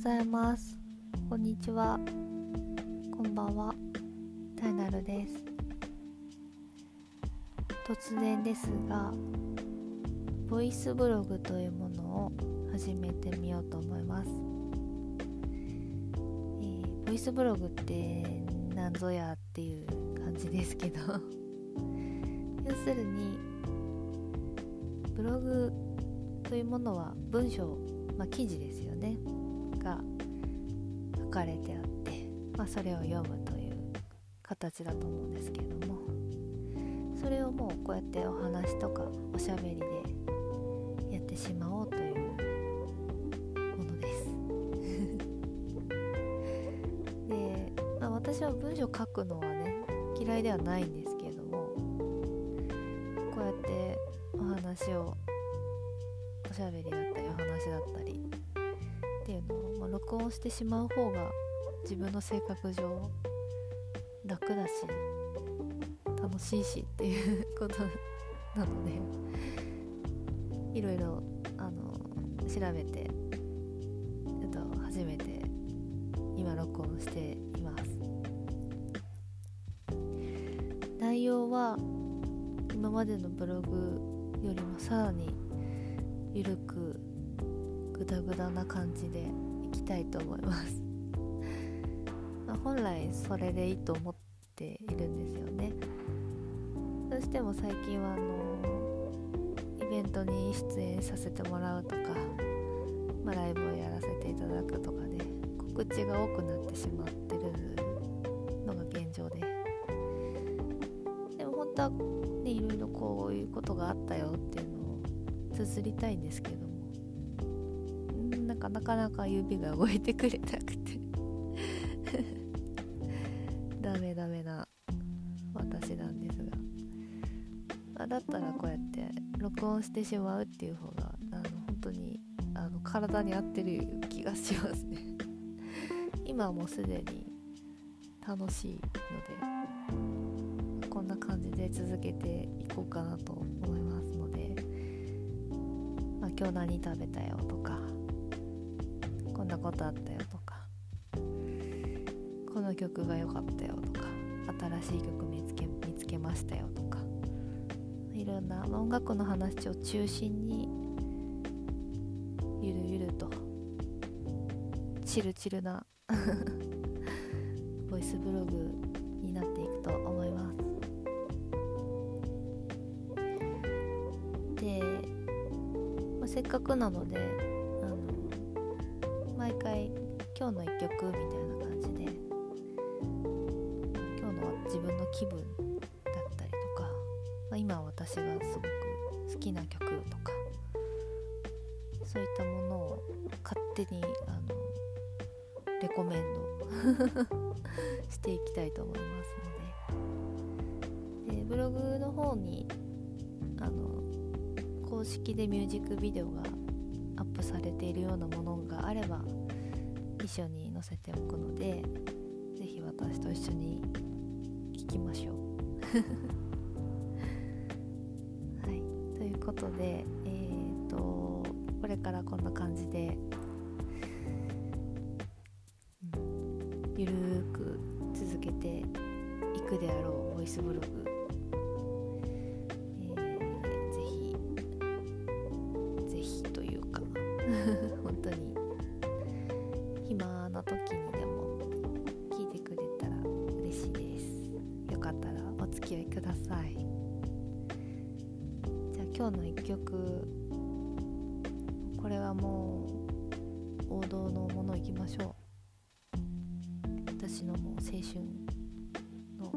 [0.00, 0.78] ざいます。
[1.28, 2.00] こんにちは。
[3.14, 3.74] こんばんは。
[4.58, 5.34] タイナルです。
[7.86, 9.12] 突然ですが
[10.48, 12.32] ボイスブログというものを
[12.72, 14.30] 始めてみようと思います、
[16.62, 18.24] えー、ボイスブログって
[18.74, 19.86] 何ぞやっていう
[20.18, 21.00] 感じですけど。
[22.64, 23.36] 要するに
[25.14, 25.70] ブログ
[26.44, 27.76] というものは文章、
[28.16, 29.18] まあ、記事ですよね。
[31.30, 33.92] かれてあって、まあ、それを読むという
[34.42, 36.00] 形だと思うんですけれども
[37.20, 39.86] それをもうこうやってお話とかおしゃべりで
[41.12, 42.14] やってしまおうという
[43.76, 44.24] ものです。
[47.28, 49.84] で、まあ、私は文章書くのはね
[50.18, 51.68] 嫌いではないんですけれども
[53.34, 53.98] こうやって
[54.32, 55.14] お話を
[56.50, 58.29] おしゃべりだったりお話だったり、
[59.90, 61.30] 録音してしまう方が
[61.82, 63.10] 自分の性格上
[64.24, 64.72] 楽だし
[66.22, 67.74] 楽しいしっていうこと
[68.58, 68.92] なので
[70.78, 71.22] いろいろ
[71.58, 71.98] あの
[72.48, 73.10] 調べて
[74.50, 75.42] と初めて
[76.36, 77.84] 今録音しています。
[80.98, 81.76] 内容は
[82.74, 84.00] 今までのブログ
[84.42, 85.34] よりもさらに
[86.32, 87.00] 緩く
[87.92, 89.26] グダグダな感じで
[89.70, 90.82] きたいと思います。
[92.46, 94.14] ま本来それでいいと思っ
[94.56, 95.72] ているんですよね。
[97.10, 98.22] どうしても最近はあの
[99.86, 101.96] イベントに出演させてもらうとか、
[103.24, 105.18] まあ、ライブをやらせていただくとかで
[105.58, 107.42] 告知が多くなってしまってる
[108.66, 109.40] のが現状で。
[111.36, 111.90] でも本当は
[112.44, 115.02] ねいろいろこういうことがあったよっていうのを
[115.56, 116.69] 綴りたいんですけど
[118.60, 121.00] かなかなか指が動いてくれなくて。
[123.80, 124.68] ダメダメな
[125.54, 126.44] 私なんです
[127.96, 128.04] が。
[128.04, 132.20] あだったらこうやって録音してしまうっていう方があの本当に
[132.54, 134.98] あの体に合ってる気がしますね。
[136.24, 137.26] 今もうすでに
[138.26, 138.80] 楽しいの
[140.80, 144.54] でこんな感じで続けていこうかなと思いますので、
[146.20, 147.80] まあ、今日何食べたよとか
[149.40, 150.66] こんなことあったよとか
[152.52, 154.06] この曲が良かったよとか
[154.82, 156.98] 新しい曲見つけ見つけましたよとか
[158.12, 160.68] いろんな音楽の話を中心に
[162.60, 163.30] ゆるゆると
[165.06, 165.86] チルチルな
[167.88, 168.70] ボイスブログ
[169.22, 170.58] になっていくと思います。
[174.60, 174.82] で、
[176.26, 177.49] せっかくなので
[179.70, 179.88] 回
[180.36, 182.02] 今日の一曲みたいな感じで
[184.18, 186.88] 今日の自分の気分だったりとか、
[187.50, 188.68] まあ、今私がすごく
[189.32, 190.32] 好きな曲とか
[192.04, 193.02] そういったものを
[193.44, 194.48] 勝手にあの
[195.80, 196.40] レコメンド
[198.10, 199.34] していきたいと思います
[201.28, 201.36] ので。
[201.36, 202.66] でブログの方に
[203.60, 204.02] あの
[204.90, 206.42] 公式でミュージックビデオが
[207.20, 209.20] アップされているようなものがあれば
[210.24, 211.82] 一緒に載せておくので
[212.56, 213.82] 是非私と一緒に
[214.72, 215.36] 聞きましょう。
[218.66, 218.82] はい。
[219.18, 223.18] ということでえ、ー、とこれからこんな感じで、
[226.14, 227.78] うん、ゆるーく
[228.14, 228.84] 続けてい
[229.68, 231.19] くであろうボイスブログ
[245.00, 246.76] かったらお付き合いください。
[248.92, 250.28] じゃあ今日の1曲
[252.00, 252.86] これはも
[253.88, 255.34] う王道のものいきましょ
[256.14, 256.18] う。
[257.06, 258.20] 私のもう青春
[259.38, 259.50] の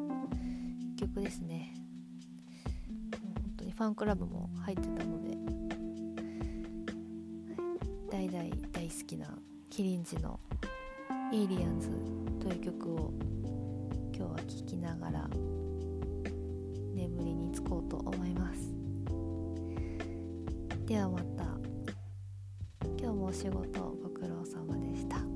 [0.95, 1.73] 1曲ですね。
[3.21, 5.37] もう本当にファンクラブも入ってたので
[8.09, 9.37] 代々大好きな
[9.69, 10.39] キリンジの
[11.33, 11.89] 「エイリアンズ」
[12.39, 13.11] という曲を
[23.33, 25.32] お仕事ご苦労様でした。